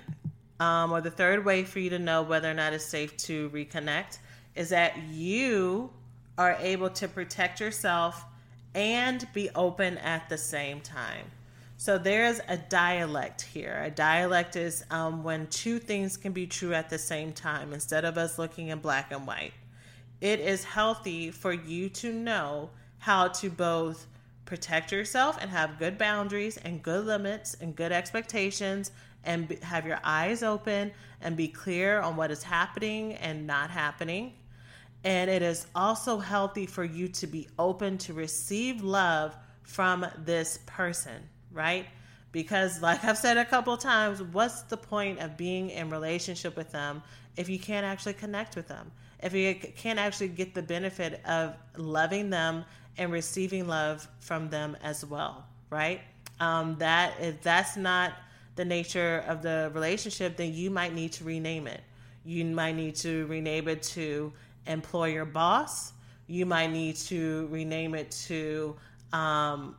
um, 0.59 0.91
or 0.91 1.01
the 1.01 1.11
third 1.11 1.45
way 1.45 1.63
for 1.63 1.79
you 1.79 1.89
to 1.91 1.99
know 1.99 2.23
whether 2.23 2.49
or 2.49 2.53
not 2.53 2.73
it's 2.73 2.85
safe 2.85 3.15
to 3.17 3.49
reconnect, 3.49 4.17
is 4.55 4.69
that 4.69 4.97
you 5.09 5.89
are 6.37 6.57
able 6.59 6.89
to 6.89 7.07
protect 7.07 7.59
yourself 7.59 8.25
and 8.75 9.27
be 9.33 9.49
open 9.55 9.97
at 9.99 10.29
the 10.29 10.37
same 10.37 10.81
time. 10.81 11.25
So 11.77 11.97
there's 11.97 12.39
a 12.47 12.57
dialect 12.57 13.41
here. 13.41 13.81
A 13.83 13.91
dialect 13.91 14.55
is 14.55 14.85
um, 14.89 15.23
when 15.23 15.47
two 15.47 15.79
things 15.79 16.17
can 16.17 16.31
be 16.31 16.47
true 16.47 16.73
at 16.73 16.89
the 16.89 16.97
same 16.97 17.33
time 17.33 17.73
instead 17.73 18.05
of 18.05 18.17
us 18.17 18.39
looking 18.39 18.69
in 18.69 18.79
black 18.79 19.11
and 19.11 19.27
white. 19.27 19.53
It 20.21 20.39
is 20.39 20.63
healthy 20.63 21.31
for 21.31 21.51
you 21.51 21.89
to 21.89 22.13
know 22.13 22.69
how 22.99 23.27
to 23.27 23.49
both 23.49 24.07
protect 24.45 24.91
yourself 24.91 25.37
and 25.41 25.49
have 25.49 25.79
good 25.79 25.97
boundaries 25.97 26.57
and 26.57 26.83
good 26.83 27.05
limits 27.05 27.55
and 27.61 27.75
good 27.75 27.91
expectations 27.91 28.91
and 29.23 29.47
be, 29.47 29.55
have 29.57 29.85
your 29.85 29.99
eyes 30.03 30.43
open 30.43 30.91
and 31.21 31.37
be 31.37 31.47
clear 31.47 32.01
on 32.01 32.15
what 32.15 32.31
is 32.31 32.43
happening 32.43 33.13
and 33.13 33.47
not 33.47 33.69
happening. 33.69 34.33
And 35.03 35.29
it 35.29 35.41
is 35.41 35.67
also 35.75 36.17
healthy 36.17 36.65
for 36.65 36.83
you 36.83 37.07
to 37.09 37.27
be 37.27 37.47
open 37.59 37.97
to 37.99 38.13
receive 38.13 38.83
love 38.83 39.35
from 39.63 40.05
this 40.25 40.59
person, 40.65 41.29
right? 41.51 41.85
Because, 42.31 42.81
like 42.81 43.03
I've 43.03 43.17
said 43.17 43.37
a 43.37 43.45
couple 43.45 43.75
times, 43.77 44.21
what's 44.21 44.63
the 44.63 44.77
point 44.77 45.19
of 45.19 45.37
being 45.37 45.69
in 45.69 45.89
relationship 45.89 46.55
with 46.57 46.71
them 46.71 47.03
if 47.37 47.47
you 47.49 47.59
can't 47.59 47.85
actually 47.85 48.13
connect 48.13 48.55
with 48.55 48.67
them? 48.67 48.91
If 49.21 49.33
you 49.33 49.55
can't 49.55 49.99
actually 49.99 50.29
get 50.29 50.53
the 50.53 50.61
benefit 50.61 51.21
of 51.25 51.55
loving 51.77 52.29
them 52.29 52.65
and 52.97 53.11
receiving 53.11 53.67
love 53.67 54.07
from 54.19 54.49
them 54.49 54.77
as 54.83 55.05
well, 55.05 55.45
right? 55.69 56.01
Um, 56.39 56.75
that 56.79 57.13
if 57.19 57.41
that's 57.41 57.77
not 57.77 58.13
the 58.55 58.65
nature 58.65 59.23
of 59.27 59.41
the 59.41 59.71
relationship, 59.73 60.37
then 60.37 60.53
you 60.53 60.69
might 60.69 60.93
need 60.93 61.11
to 61.13 61.23
rename 61.23 61.67
it. 61.67 61.81
You 62.23 62.45
might 62.45 62.75
need 62.75 62.95
to 62.97 63.25
rename 63.27 63.67
it 63.67 63.83
to 63.83 64.31
employer 64.67 65.25
boss. 65.25 65.93
You 66.27 66.45
might 66.45 66.71
need 66.71 66.95
to 66.97 67.47
rename 67.51 67.95
it 67.95 68.11
to 68.27 68.75
um, 69.11 69.75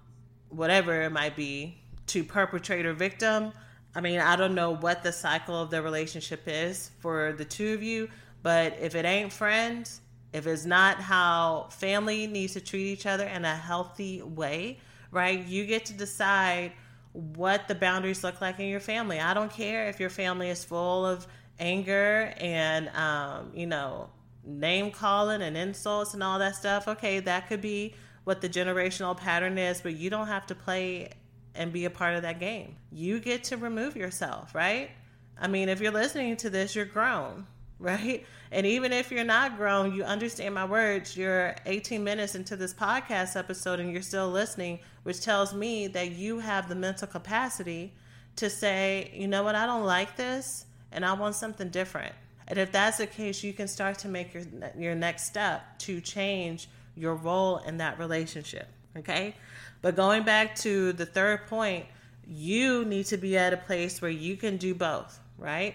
whatever 0.51 1.03
it 1.03 1.11
might 1.11 1.37
be, 1.37 1.79
to 2.09 2.23
perpetrator 2.23 2.93
victim. 2.93 3.53
I 3.95 4.01
mean, 4.01 4.21
I 4.21 4.37
don't 4.37 4.55
know 4.55 4.75
what 4.75 5.03
the 5.03 5.13
cycle 5.13 5.61
of 5.61 5.71
the 5.71 5.81
relationship 5.81 6.43
is 6.47 6.91
for 7.01 7.33
the 7.33 7.45
two 7.45 7.75
of 7.75 7.83
you, 7.83 8.09
but 8.43 8.77
if 8.81 8.95
it 8.95 9.05
ain't 9.05 9.33
friends, 9.33 10.01
if 10.35 10.49
it's 10.49 10.65
not 10.65 11.01
how 11.01 11.69
family 11.71 12.27
needs 12.27 12.55
to 12.55 12.61
treat 12.61 12.87
each 12.87 13.07
other 13.07 13.25
in 13.25 13.45
a 13.45 13.55
healthy 13.55 14.21
way, 14.21 14.79
right? 15.13 15.47
You 15.47 15.65
get 15.65 15.87
to 15.87 15.93
decide 15.93 16.73
what 17.13 17.69
the 17.69 17.75
boundaries 17.77 18.25
look 18.25 18.41
like 18.41 18.59
in 18.59 18.67
your 18.67 18.81
family. 18.81 19.21
I 19.21 19.33
don't 19.33 19.51
care 19.51 19.89
if 19.89 20.01
your 20.01 20.11
family 20.11 20.51
is 20.51 20.65
full 20.65 21.07
of 21.07 21.29
anger 21.61 22.35
and, 22.39 22.89
um, 22.89 23.53
you 23.55 23.69
know, 23.69 24.11
name 24.45 24.91
calling 24.91 25.41
and 25.41 25.57
insults 25.57 26.15
and 26.15 26.23
all 26.23 26.41
that 26.41 26.57
stuff. 26.57 26.89
Okay, 26.89 27.21
that 27.21 27.47
could 27.47 27.61
be 27.61 27.95
what 28.25 28.41
the 28.41 28.49
generational 28.49 29.17
pattern 29.17 29.57
is, 29.57 29.81
but 29.81 29.95
you 29.95 30.11
don't 30.11 30.27
have 30.27 30.47
to 30.49 30.57
play 30.57 31.11
and 31.55 31.73
be 31.73 31.85
a 31.85 31.91
part 31.91 32.17
of 32.17 32.23
that 32.23 32.41
game. 32.41 32.75
You 32.91 33.21
get 33.21 33.45
to 33.45 33.57
remove 33.57 33.95
yourself, 33.95 34.53
right? 34.53 34.91
I 35.39 35.47
mean, 35.47 35.69
if 35.69 35.81
you're 35.81 35.93
listening 35.93 36.37
to 36.39 36.51
this, 36.51 36.75
you're 36.75 36.87
grown 36.87 37.47
right? 37.85 38.25
And 38.51 38.67
even 38.67 38.93
if 38.93 39.11
you're 39.11 39.25
not 39.25 39.57
grown, 39.57 39.95
you 39.95 40.05
understand 40.05 40.55
my 40.55 40.65
words. 40.65 41.17
You're 41.17 41.55
18 41.67 42.03
minutes 42.03 42.35
into 42.35 42.57
this 42.57 42.73
podcast 42.73 43.37
episode 43.37 43.79
and 43.79 43.93
you're 43.93 44.03
still 44.03 44.31
listening, 44.31 44.81
which 45.03 45.21
tells 45.21 45.53
me 45.53 45.87
that 45.89 46.13
you 46.13 46.39
have 46.39 46.69
the 46.69 46.75
mental 46.75 47.07
capacity 47.07 47.93
to 48.37 48.49
say, 48.49 49.11
you 49.15 49.29
know 49.29 49.43
what, 49.43 49.55
I 49.55 49.67
don't 49.67 49.85
like 49.85 50.17
this 50.17 50.67
and 50.91 51.05
I 51.05 51.13
want 51.13 51.35
something 51.35 51.69
different. 51.69 52.15
And 52.49 52.59
if 52.59 52.73
that's 52.73 52.99
the 52.99 53.07
case, 53.07 53.43
you 53.43 53.53
can 53.53 53.69
start 53.69 53.99
to 54.01 54.09
make 54.09 54.35
your 54.35 54.45
your 54.77 54.95
next 54.95 55.25
step 55.25 55.79
to 55.81 56.01
change 56.01 56.69
your 56.95 57.15
role 57.15 57.59
in 57.59 57.79
that 57.79 57.99
relationship, 57.99 58.69
okay? 58.97 59.35
But 59.83 59.97
going 59.97 60.25
back 60.25 60.57
to 60.57 60.93
the 60.93 61.07
third 61.07 61.47
point, 61.47 61.87
you 62.27 62.85
need 62.85 63.07
to 63.07 63.17
be 63.17 63.37
at 63.37 63.53
a 63.53 63.57
place 63.57 64.01
where 64.01 64.11
you 64.11 64.37
can 64.37 64.57
do 64.57 64.75
both, 64.75 65.19
right? 65.39 65.75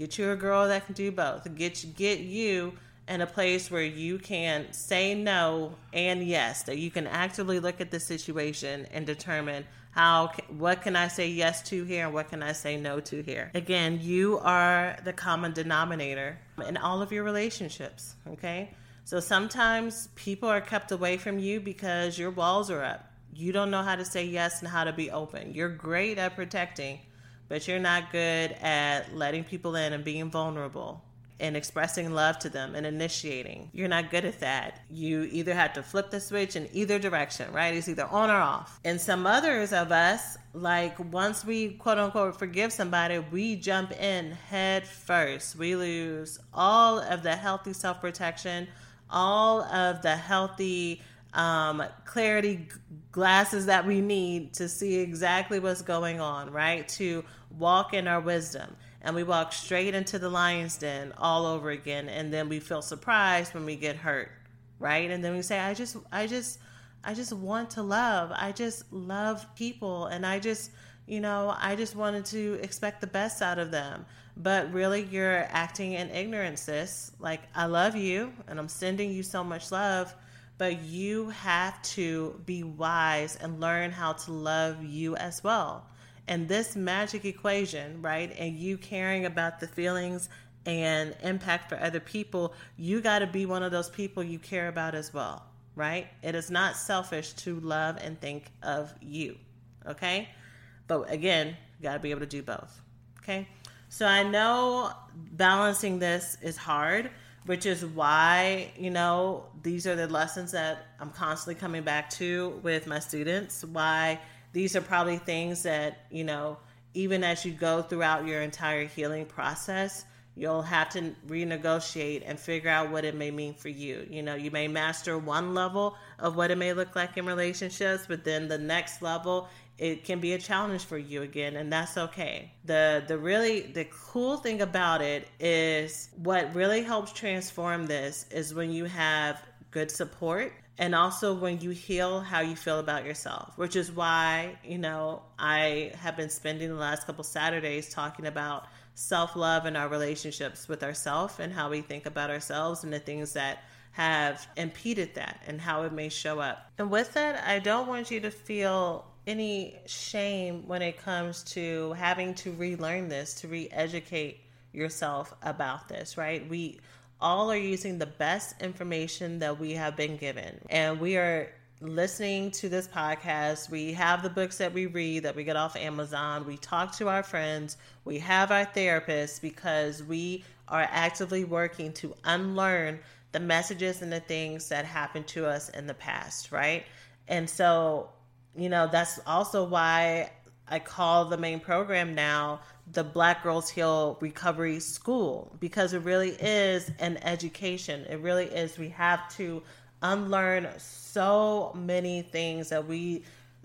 Get 0.00 0.16
you 0.16 0.30
a 0.30 0.36
girl 0.36 0.66
that 0.66 0.86
can 0.86 0.94
do 0.94 1.12
both. 1.12 1.46
Get 1.56 1.84
get 1.94 2.20
you 2.20 2.72
in 3.06 3.20
a 3.20 3.26
place 3.26 3.70
where 3.70 3.82
you 3.82 4.18
can 4.18 4.72
say 4.72 5.14
no 5.14 5.74
and 5.92 6.22
yes. 6.22 6.62
That 6.62 6.78
you 6.78 6.90
can 6.90 7.06
actively 7.06 7.60
look 7.60 7.82
at 7.82 7.90
the 7.90 8.00
situation 8.00 8.86
and 8.92 9.04
determine 9.04 9.66
how 9.90 10.32
what 10.56 10.80
can 10.80 10.96
I 10.96 11.08
say 11.08 11.28
yes 11.28 11.60
to 11.64 11.84
here 11.84 12.06
and 12.06 12.14
what 12.14 12.30
can 12.30 12.42
I 12.42 12.52
say 12.52 12.78
no 12.78 13.00
to 13.00 13.22
here. 13.22 13.50
Again, 13.52 13.98
you 14.00 14.38
are 14.38 14.96
the 15.04 15.12
common 15.12 15.52
denominator 15.52 16.38
in 16.66 16.78
all 16.78 17.02
of 17.02 17.12
your 17.12 17.22
relationships. 17.22 18.14
Okay. 18.26 18.70
So 19.04 19.20
sometimes 19.20 20.08
people 20.14 20.48
are 20.48 20.62
kept 20.62 20.92
away 20.92 21.18
from 21.18 21.38
you 21.38 21.60
because 21.60 22.18
your 22.18 22.30
walls 22.30 22.70
are 22.70 22.82
up. 22.82 23.12
You 23.34 23.52
don't 23.52 23.70
know 23.70 23.82
how 23.82 23.96
to 23.96 24.04
say 24.06 24.24
yes 24.24 24.60
and 24.60 24.68
how 24.68 24.84
to 24.84 24.94
be 24.94 25.10
open. 25.10 25.52
You're 25.52 25.68
great 25.68 26.16
at 26.16 26.36
protecting, 26.36 27.00
but 27.50 27.66
you're 27.66 27.80
not 27.80 28.12
good 28.12 28.52
at 28.62 29.14
letting 29.14 29.42
people 29.42 29.74
in 29.74 29.92
and 29.92 30.04
being 30.04 30.30
vulnerable 30.30 31.02
and 31.40 31.56
expressing 31.56 32.12
love 32.14 32.38
to 32.38 32.48
them 32.48 32.76
and 32.76 32.86
initiating. 32.86 33.68
You're 33.72 33.88
not 33.88 34.08
good 34.08 34.24
at 34.24 34.38
that. 34.38 34.82
You 34.88 35.28
either 35.32 35.52
have 35.52 35.72
to 35.72 35.82
flip 35.82 36.10
the 36.10 36.20
switch 36.20 36.54
in 36.54 36.68
either 36.72 37.00
direction, 37.00 37.52
right? 37.52 37.74
It's 37.74 37.88
either 37.88 38.04
on 38.04 38.30
or 38.30 38.36
off. 38.36 38.78
And 38.84 39.00
some 39.00 39.26
others 39.26 39.72
of 39.72 39.90
us, 39.90 40.38
like 40.54 40.96
once 41.12 41.44
we 41.44 41.70
quote 41.70 41.98
unquote 41.98 42.38
forgive 42.38 42.72
somebody, 42.72 43.18
we 43.18 43.56
jump 43.56 43.90
in 44.00 44.30
head 44.30 44.86
first. 44.86 45.56
We 45.56 45.74
lose 45.74 46.38
all 46.54 47.00
of 47.00 47.24
the 47.24 47.34
healthy 47.34 47.72
self 47.72 48.00
protection, 48.00 48.68
all 49.10 49.62
of 49.64 50.02
the 50.02 50.14
healthy 50.14 51.02
um, 51.34 51.82
clarity 52.04 52.68
glasses 53.12 53.66
that 53.66 53.86
we 53.86 54.00
need 54.00 54.54
to 54.54 54.68
see 54.68 54.96
exactly 54.96 55.58
what's 55.58 55.82
going 55.82 56.20
on, 56.20 56.50
right? 56.50 56.86
To 56.88 57.24
walk 57.58 57.94
in 57.94 58.08
our 58.08 58.20
wisdom. 58.20 58.76
And 59.02 59.14
we 59.14 59.22
walk 59.22 59.52
straight 59.52 59.94
into 59.94 60.18
the 60.18 60.28
lion's 60.28 60.76
den 60.76 61.12
all 61.16 61.46
over 61.46 61.70
again. 61.70 62.08
And 62.08 62.32
then 62.32 62.48
we 62.48 62.60
feel 62.60 62.82
surprised 62.82 63.54
when 63.54 63.64
we 63.64 63.76
get 63.76 63.96
hurt, 63.96 64.30
right? 64.78 65.10
And 65.10 65.24
then 65.24 65.34
we 65.34 65.42
say, 65.42 65.58
I 65.58 65.72
just, 65.72 65.96
I 66.12 66.26
just, 66.26 66.58
I 67.02 67.14
just 67.14 67.32
want 67.32 67.70
to 67.70 67.82
love. 67.82 68.30
I 68.34 68.52
just 68.52 68.92
love 68.92 69.46
people. 69.54 70.06
And 70.06 70.26
I 70.26 70.38
just, 70.38 70.70
you 71.06 71.20
know, 71.20 71.54
I 71.58 71.76
just 71.76 71.96
wanted 71.96 72.26
to 72.26 72.58
expect 72.62 73.00
the 73.00 73.06
best 73.06 73.40
out 73.40 73.58
of 73.58 73.70
them. 73.70 74.04
But 74.36 74.72
really, 74.72 75.04
you're 75.04 75.46
acting 75.50 75.92
in 75.92 76.10
ignorance, 76.10 76.62
sis. 76.62 77.12
Like, 77.18 77.40
I 77.54 77.66
love 77.66 77.96
you 77.96 78.32
and 78.48 78.58
I'm 78.58 78.68
sending 78.68 79.10
you 79.10 79.22
so 79.22 79.42
much 79.42 79.72
love 79.72 80.14
but 80.60 80.82
you 80.82 81.30
have 81.30 81.80
to 81.80 82.38
be 82.44 82.62
wise 82.62 83.34
and 83.34 83.62
learn 83.62 83.90
how 83.90 84.12
to 84.12 84.30
love 84.30 84.84
you 84.84 85.16
as 85.16 85.42
well. 85.42 85.86
And 86.28 86.48
this 86.48 86.76
magic 86.76 87.24
equation, 87.24 88.02
right? 88.02 88.30
And 88.38 88.58
you 88.58 88.76
caring 88.76 89.24
about 89.24 89.60
the 89.60 89.66
feelings 89.66 90.28
and 90.66 91.16
impact 91.22 91.70
for 91.70 91.80
other 91.80 91.98
people, 91.98 92.52
you 92.76 93.00
got 93.00 93.20
to 93.20 93.26
be 93.26 93.46
one 93.46 93.62
of 93.62 93.72
those 93.72 93.88
people 93.88 94.22
you 94.22 94.38
care 94.38 94.68
about 94.68 94.94
as 94.94 95.14
well, 95.14 95.46
right? 95.76 96.08
It 96.22 96.34
is 96.34 96.50
not 96.50 96.76
selfish 96.76 97.32
to 97.44 97.58
love 97.60 97.96
and 97.98 98.20
think 98.20 98.52
of 98.62 98.92
you, 99.00 99.38
okay? 99.86 100.28
But 100.86 101.10
again, 101.10 101.56
you 101.78 101.84
got 101.84 101.94
to 101.94 102.00
be 102.00 102.10
able 102.10 102.20
to 102.20 102.26
do 102.26 102.42
both, 102.42 102.82
okay? 103.20 103.48
So 103.88 104.04
I 104.04 104.24
know 104.24 104.92
balancing 105.14 106.00
this 106.00 106.36
is 106.42 106.58
hard 106.58 107.10
which 107.50 107.66
is 107.66 107.84
why 107.84 108.70
you 108.78 108.90
know 108.90 109.42
these 109.64 109.84
are 109.84 109.96
the 109.96 110.06
lessons 110.06 110.52
that 110.52 110.86
i'm 111.00 111.10
constantly 111.10 111.60
coming 111.60 111.82
back 111.82 112.08
to 112.08 112.50
with 112.62 112.86
my 112.86 113.00
students 113.00 113.64
why 113.64 114.16
these 114.52 114.76
are 114.76 114.80
probably 114.80 115.18
things 115.18 115.64
that 115.64 116.06
you 116.12 116.22
know 116.22 116.56
even 116.94 117.24
as 117.24 117.44
you 117.44 117.50
go 117.50 117.82
throughout 117.82 118.24
your 118.24 118.40
entire 118.40 118.84
healing 118.84 119.26
process 119.26 120.04
you'll 120.36 120.62
have 120.62 120.88
to 120.88 121.12
renegotiate 121.26 122.22
and 122.24 122.38
figure 122.38 122.70
out 122.70 122.88
what 122.88 123.04
it 123.04 123.16
may 123.16 123.30
mean 123.32 123.52
for 123.52 123.68
you. 123.68 124.06
You 124.08 124.22
know 124.22 124.36
you 124.36 124.52
may 124.52 124.68
master 124.68 125.18
one 125.18 125.52
level 125.52 125.96
of 126.20 126.36
what 126.36 126.52
it 126.52 126.56
may 126.56 126.72
look 126.72 126.94
like 126.94 127.16
in 127.16 127.26
relationships 127.26 128.04
but 128.06 128.24
then 128.24 128.46
the 128.46 128.58
next 128.58 129.02
level 129.02 129.48
it 129.80 130.04
can 130.04 130.20
be 130.20 130.34
a 130.34 130.38
challenge 130.38 130.84
for 130.84 130.98
you 130.98 131.22
again 131.22 131.56
and 131.56 131.72
that's 131.72 131.96
okay 131.96 132.52
the 132.66 133.02
the 133.08 133.18
really 133.18 133.62
the 133.62 133.86
cool 133.86 134.36
thing 134.36 134.60
about 134.60 135.00
it 135.00 135.26
is 135.40 136.10
what 136.16 136.54
really 136.54 136.82
helps 136.82 137.12
transform 137.12 137.86
this 137.86 138.26
is 138.30 138.54
when 138.54 138.70
you 138.70 138.84
have 138.84 139.42
good 139.70 139.90
support 139.90 140.52
and 140.78 140.94
also 140.94 141.34
when 141.34 141.58
you 141.60 141.70
heal 141.70 142.20
how 142.20 142.40
you 142.40 142.54
feel 142.54 142.78
about 142.78 143.04
yourself 143.04 143.56
which 143.56 143.74
is 143.74 143.90
why 143.90 144.56
you 144.62 144.78
know 144.78 145.22
i 145.38 145.90
have 145.98 146.16
been 146.16 146.30
spending 146.30 146.68
the 146.68 146.74
last 146.74 147.06
couple 147.06 147.24
saturdays 147.24 147.88
talking 147.88 148.26
about 148.26 148.66
self-love 148.94 149.64
and 149.64 149.78
our 149.78 149.88
relationships 149.88 150.68
with 150.68 150.82
ourselves 150.82 151.40
and 151.40 151.52
how 151.52 151.70
we 151.70 151.80
think 151.80 152.04
about 152.04 152.28
ourselves 152.28 152.84
and 152.84 152.92
the 152.92 152.98
things 152.98 153.32
that 153.32 153.64
have 153.92 154.46
impeded 154.56 155.14
that 155.14 155.42
and 155.46 155.60
how 155.60 155.82
it 155.82 155.92
may 155.92 156.08
show 156.08 156.38
up. 156.38 156.70
And 156.78 156.90
with 156.90 157.12
that, 157.14 157.44
I 157.44 157.58
don't 157.58 157.88
want 157.88 158.10
you 158.10 158.20
to 158.20 158.30
feel 158.30 159.06
any 159.30 159.76
shame 159.86 160.66
when 160.66 160.82
it 160.82 160.98
comes 160.98 161.42
to 161.44 161.92
having 161.92 162.34
to 162.34 162.52
relearn 162.52 163.08
this, 163.08 163.34
to 163.40 163.48
re 163.48 163.68
educate 163.70 164.40
yourself 164.72 165.34
about 165.42 165.88
this, 165.88 166.16
right? 166.16 166.48
We 166.48 166.80
all 167.20 167.50
are 167.50 167.56
using 167.56 167.98
the 167.98 168.06
best 168.06 168.60
information 168.60 169.38
that 169.40 169.58
we 169.58 169.72
have 169.72 169.96
been 169.96 170.16
given. 170.16 170.58
And 170.70 170.98
we 171.00 171.16
are 171.16 171.52
listening 171.80 172.50
to 172.50 172.68
this 172.68 172.88
podcast. 172.88 173.70
We 173.70 173.92
have 173.92 174.22
the 174.22 174.30
books 174.30 174.58
that 174.58 174.72
we 174.72 174.86
read 174.86 175.22
that 175.22 175.36
we 175.36 175.44
get 175.44 175.56
off 175.56 175.76
Amazon. 175.76 176.46
We 176.46 176.56
talk 176.56 176.96
to 176.96 177.08
our 177.08 177.22
friends. 177.22 177.76
We 178.04 178.18
have 178.18 178.50
our 178.50 178.66
therapists 178.66 179.40
because 179.40 180.02
we 180.02 180.44
are 180.68 180.86
actively 180.90 181.44
working 181.44 181.92
to 181.94 182.14
unlearn 182.24 183.00
the 183.32 183.40
messages 183.40 184.02
and 184.02 184.12
the 184.12 184.20
things 184.20 184.68
that 184.68 184.84
happened 184.84 185.26
to 185.28 185.46
us 185.46 185.68
in 185.70 185.86
the 185.86 185.94
past, 185.94 186.52
right? 186.52 186.84
And 187.28 187.48
so, 187.48 188.10
you 188.56 188.68
know, 188.68 188.88
that's 188.90 189.20
also 189.26 189.64
why 189.64 190.30
I 190.68 190.78
call 190.78 191.24
the 191.26 191.36
main 191.36 191.60
program 191.60 192.14
now 192.14 192.60
the 192.92 193.04
Black 193.04 193.42
Girls 193.42 193.70
Heal 193.70 194.18
Recovery 194.20 194.80
School 194.80 195.54
because 195.60 195.92
it 195.92 196.02
really 196.02 196.30
is 196.30 196.90
an 196.98 197.18
education. 197.18 198.04
It 198.08 198.20
really 198.20 198.46
is. 198.46 198.78
We 198.78 198.88
have 198.90 199.28
to 199.36 199.62
unlearn 200.02 200.68
so 200.78 201.72
many 201.76 202.22
things 202.22 202.68
that 202.70 202.86
we 202.86 203.22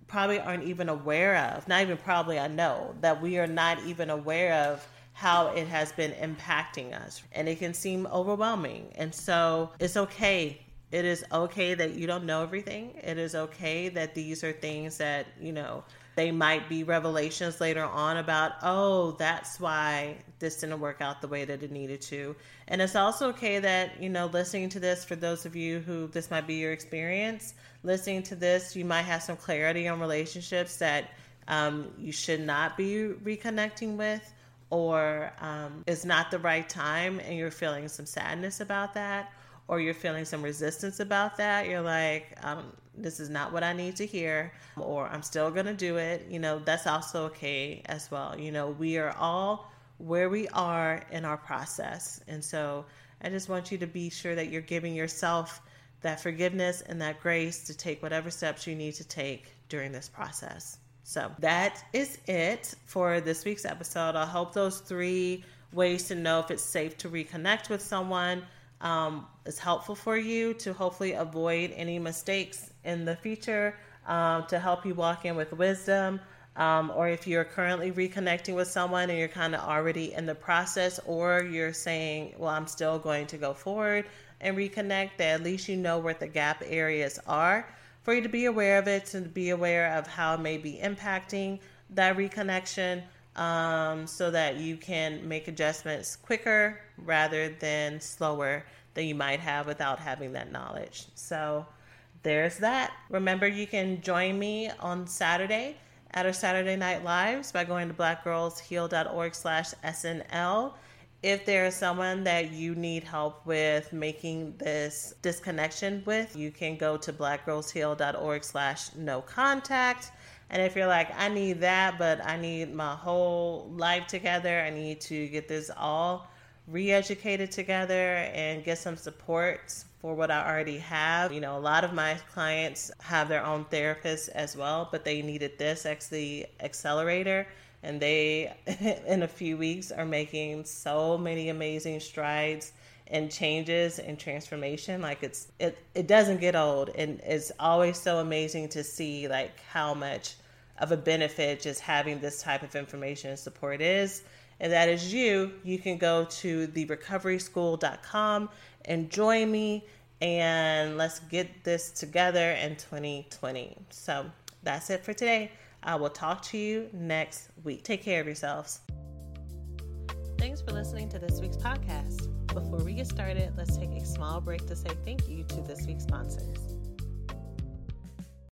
probably 0.08 0.40
aren't 0.40 0.64
even 0.64 0.90
aware 0.90 1.38
of. 1.38 1.68
Not 1.68 1.82
even 1.82 1.98
probably, 1.98 2.40
I 2.40 2.48
know 2.48 2.94
that 3.02 3.22
we 3.22 3.40
are 3.40 3.48
not 3.48 3.84
even 3.86 4.10
aware 4.10 4.54
of 4.70 4.88
how 5.14 5.48
it 5.48 5.68
has 5.68 5.92
been 5.94 6.12
impacting 6.12 6.94
us. 6.94 7.24
And 7.32 7.48
it 7.48 7.60
can 7.60 7.74
seem 7.74 8.06
overwhelming. 8.08 8.92
And 8.96 9.16
so 9.16 9.72
it's 9.80 9.98
okay. 9.98 10.62
It 10.96 11.04
is 11.04 11.26
okay 11.30 11.74
that 11.74 11.96
you 11.96 12.08
don't 12.08 12.24
know 12.24 12.42
everything. 12.42 12.94
It 13.04 13.18
is 13.18 13.36
okay 13.36 13.90
that 13.90 14.16
these 14.16 14.46
are 14.46 14.54
things 14.54 14.98
that, 15.00 15.28
you 15.42 15.52
know, 15.52 15.84
they 16.16 16.32
might 16.32 16.70
be 16.70 16.86
revelations 16.86 17.60
later 17.60 17.84
on 17.84 18.16
about, 18.16 18.54
oh, 18.64 19.12
that's 19.20 19.60
why 19.60 20.16
this 20.40 20.62
didn't 20.62 20.80
work 20.80 21.02
out 21.02 21.20
the 21.20 21.28
way 21.28 21.44
that 21.44 21.62
it 21.62 21.70
needed 21.70 22.00
to. 22.04 22.34
And 22.70 22.82
it's 22.82 22.96
also 22.96 23.28
okay 23.32 23.60
that, 23.60 24.02
you 24.02 24.08
know, 24.08 24.28
listening 24.28 24.70
to 24.70 24.80
this, 24.80 25.04
for 25.04 25.18
those 25.18 25.46
of 25.46 25.54
you 25.54 25.80
who 25.80 26.08
this 26.08 26.32
might 26.32 26.48
be 26.48 26.54
your 26.54 26.72
experience, 26.72 27.56
listening 27.84 28.24
to 28.24 28.36
this, 28.36 28.74
you 28.74 28.86
might 28.86 29.02
have 29.02 29.22
some 29.22 29.36
clarity 29.36 29.90
on 29.90 30.00
relationships 30.00 30.78
that 30.78 31.10
um, 31.50 31.92
you 32.00 32.14
should 32.14 32.40
not 32.40 32.78
be 32.78 33.10
reconnecting 33.22 33.98
with 33.98 34.34
or 34.70 35.34
um, 35.42 35.84
it's 35.88 36.06
not 36.06 36.32
the 36.32 36.40
right 36.40 36.70
time 36.70 37.20
and 37.20 37.38
you're 37.38 37.52
feeling 37.52 37.90
some 37.90 38.06
sadness 38.06 38.62
about 38.62 38.94
that 38.94 39.34
or 39.68 39.80
you're 39.80 39.94
feeling 39.94 40.26
some 40.26 40.42
resistance 40.42 41.00
about 41.00 41.38
that, 41.38 41.68
you're 41.68 41.82
like, 41.82 42.38
um, 42.44 42.72
this 42.98 43.20
is 43.20 43.30
not 43.30 43.52
what 43.52 43.64
I 43.64 43.74
need 43.74 43.96
to 43.98 44.06
hear, 44.06 44.54
or 44.78 45.08
I'm 45.08 45.22
still 45.22 45.52
going 45.52 45.66
to 45.66 45.74
do 45.74 45.98
it, 45.98 46.28
you 46.30 46.40
know, 46.40 46.60
that's 46.60 46.88
also 46.88 47.26
okay 47.26 47.82
as 47.88 48.10
well. 48.12 48.38
You 48.40 48.52
know, 48.52 48.70
we 48.70 48.98
are 48.98 49.16
all 49.18 49.72
where 49.98 50.30
we 50.30 50.48
are 50.50 51.02
in 51.12 51.26
our 51.26 51.38
process. 51.38 52.22
And 52.28 52.44
so 52.44 52.86
I 53.22 53.30
just 53.30 53.50
want 53.50 53.72
you 53.72 53.78
to 53.80 53.88
be 53.88 54.10
sure 54.10 54.36
that 54.36 54.50
you're 54.50 54.62
giving 54.62 54.94
yourself 54.94 55.62
that 56.02 56.22
forgiveness 56.22 56.82
and 56.82 57.02
that 57.02 57.20
grace 57.22 57.64
to 57.64 57.76
take 57.76 58.04
whatever 58.04 58.30
steps 58.30 58.68
you 58.68 58.76
need 58.76 58.94
to 58.96 59.08
take 59.08 59.48
during 59.70 59.92
this 59.92 60.08
process. 60.08 60.78
So 61.04 61.32
that 61.40 61.84
is 61.94 62.18
it 62.28 62.74
for 62.86 63.22
this 63.22 63.46
week's 63.46 63.66
episode. 63.66 64.16
I 64.16 64.26
hope 64.26 64.54
those 64.54 64.80
three 64.80 65.44
ways 65.72 66.08
to 66.08 66.16
know 66.16 66.40
if 66.40 66.52
it's 66.52 66.64
safe 66.64 66.98
to 67.00 67.10
reconnect 67.10 67.70
with 67.70 67.82
someone 67.82 68.44
um, 68.82 69.26
is 69.46 69.60
helpful 69.60 69.96
for 69.96 70.18
you 70.18 70.54
to 70.56 70.74
hopefully 70.74 71.14
avoid 71.14 71.72
any 71.76 72.00
mistakes 72.00 72.72
in 72.84 73.06
the 73.06 73.16
future, 73.16 73.76
um, 74.08 74.46
to 74.48 74.60
help 74.60 74.86
you 74.86 74.94
walk 74.94 75.26
in 75.26 75.36
with 75.36 75.52
wisdom. 75.54 76.20
Um, 76.56 76.92
or 76.96 77.10
if 77.10 77.28
you're 77.28 77.44
currently 77.44 77.92
reconnecting 77.92 78.56
with 78.56 78.70
someone 78.70 79.10
and 79.10 79.20
you're 79.20 79.28
kind 79.28 79.54
of 79.56 79.62
already 79.62 80.14
in 80.14 80.26
the 80.26 80.36
process, 80.36 81.00
or 81.06 81.44
you're 81.44 81.74
saying, 81.74 82.36
Well, 82.38 82.50
I'm 82.50 82.68
still 82.68 82.98
going 82.98 83.28
to 83.28 83.38
go 83.38 83.54
forward 83.54 84.06
and 84.40 84.56
reconnect, 84.56 85.12
that 85.18 85.34
at 85.34 85.44
least 85.44 85.68
you 85.68 85.76
know 85.76 86.00
where 86.00 86.14
the 86.14 86.28
gap 86.28 86.64
areas 86.66 87.20
are 87.28 87.68
for 88.04 88.14
you 88.14 88.22
to 88.22 88.30
be 88.30 88.46
aware 88.46 88.78
of 88.78 88.88
it 88.88 89.16
and 89.16 89.34
be 89.34 89.50
aware 89.50 89.98
of 89.98 90.06
how 90.06 90.36
it 90.36 90.40
may 90.40 90.58
be 90.58 90.80
impacting 90.82 91.60
that 91.90 92.16
reconnection 92.16 93.02
um, 93.36 94.08
so 94.08 94.32
that 94.32 94.58
you 94.58 94.78
can 94.78 95.28
make 95.28 95.48
adjustments 95.48 96.16
quicker 96.16 96.80
rather 96.98 97.50
than 97.50 98.00
slower 98.00 98.66
than 98.94 99.06
you 99.06 99.16
might 99.16 99.40
have 99.40 99.68
without 99.68 100.00
having 100.00 100.32
that 100.34 100.52
knowledge. 100.52 101.06
So 101.16 101.66
there's 102.24 102.58
that. 102.60 102.92
Remember, 103.10 103.48
you 103.48 103.68
can 103.68 104.02
join 104.02 104.40
me 104.40 104.70
on 104.80 105.06
Saturday 105.06 105.78
at 106.14 106.26
our 106.26 106.34
Saturday 106.34 106.78
Night 106.78 107.04
Lives 107.04 107.52
by 107.52 107.66
going 107.66 107.90
to 107.90 107.94
blackgirlsheal.org 107.94 109.36
slash 109.36 109.72
SNL. 109.84 110.74
If 111.22 111.46
there 111.46 111.66
is 111.66 111.76
someone 111.76 112.24
that 112.24 112.52
you 112.52 112.76
need 112.76 113.04
help 113.04 113.46
with 113.46 113.92
making 113.92 114.56
this 114.58 115.16
disconnection 115.22 116.04
with, 116.06 116.36
you 116.36 116.52
can 116.52 116.78
go 116.78 116.98
to 116.98 117.12
blackgirlsheal.org 117.12 118.44
slash 118.44 118.96
no 118.96 119.22
contact 119.22 120.12
and 120.50 120.62
if 120.62 120.76
you're 120.76 120.88
like, 120.88 121.10
I 121.18 121.30
need 121.30 121.62
that, 121.62 121.98
but 121.98 122.24
I 122.26 122.38
need 122.38 122.74
my 122.74 122.96
whole 122.96 123.70
life 123.76 124.08
together, 124.08 124.62
I 124.62 124.70
need 124.70 125.02
to 125.02 125.28
get 125.28 125.48
this 125.48 125.72
all 125.76 126.28
re 126.68 126.92
educated 126.92 127.52
together 127.52 128.16
and 128.34 128.64
get 128.64 128.78
some 128.78 128.98
support 128.98 129.84
for 130.00 130.16
what 130.16 130.32
I 130.32 130.48
already 130.48 130.78
have. 130.80 131.32
You 131.32 131.42
know, 131.42 131.58
a 131.58 131.60
lot 131.60 131.84
of 131.84 131.94
my 131.94 132.16
clients 132.34 132.92
have 133.02 133.28
their 133.28 133.44
own 133.44 133.66
therapists 133.66 134.30
as 134.30 134.56
well, 134.56 134.88
but 134.92 135.04
they 135.04 135.22
needed 135.22 135.58
this 135.58 135.86
as 135.86 136.10
the 136.10 136.46
accelerator. 136.60 137.48
And 137.84 138.00
they, 138.00 138.54
in 139.08 139.24
a 139.24 139.28
few 139.28 139.58
weeks, 139.58 139.92
are 139.92 140.06
making 140.06 140.66
so 140.66 141.18
many 141.18 141.50
amazing 141.50 142.00
strides 142.00 142.72
and 143.08 143.32
changes 143.32 144.00
and 144.00 144.18
transformation 144.18 145.02
like 145.02 145.22
it's 145.22 145.48
it 145.60 145.78
it 145.94 146.08
doesn't 146.08 146.40
get 146.40 146.56
old. 146.56 146.90
And 146.90 147.20
it's 147.24 147.52
always 147.60 148.00
so 148.00 148.20
amazing 148.20 148.70
to 148.70 148.84
see 148.84 149.28
like 149.28 149.60
how 149.62 149.94
much 149.94 150.36
of 150.80 150.92
a 150.92 150.98
benefit 150.98 151.62
just 151.62 151.82
having 151.82 152.20
this 152.20 152.42
type 152.42 152.64
of 152.64 152.76
information 152.76 153.30
and 153.30 153.40
support 153.40 153.82
is. 153.82 154.24
And 154.60 154.72
that 154.72 154.90
is 154.90 155.14
you. 155.14 155.52
You 155.64 155.80
can 155.80 155.98
go 155.98 156.26
to 156.26 156.68
therecoveryschool.com 156.68 158.50
and 158.86 159.10
join 159.10 159.52
me. 159.52 159.86
And 160.22 160.98
let's 160.98 161.20
get 161.20 161.66
this 161.66 161.92
together 161.92 162.52
in 162.52 162.78
2020 162.78 163.78
so 163.90 164.26
that's 164.64 164.90
it 164.90 165.04
for 165.04 165.14
today. 165.14 165.52
I 165.84 165.96
will 165.96 166.10
talk 166.10 166.42
to 166.44 166.58
you 166.58 166.90
next 166.94 167.50
week. 167.64 167.84
Take 167.84 168.02
care 168.02 168.22
of 168.22 168.26
yourselves. 168.26 168.80
Thanks 170.38 170.62
for 170.62 170.72
listening 170.72 171.10
to 171.10 171.20
this 171.20 171.42
week's 171.42 171.58
podcast 171.58 172.45
before 172.56 172.80
we 172.80 172.94
get 172.94 173.06
started, 173.06 173.52
let's 173.58 173.76
take 173.76 173.92
a 173.92 174.06
small 174.06 174.40
break 174.40 174.66
to 174.68 174.76
say 174.78 174.90
thank 175.04 175.28
you 175.28 175.44
to 175.44 175.62
this 175.62 175.86
week's 175.86 176.04
sponsors. 176.04 176.75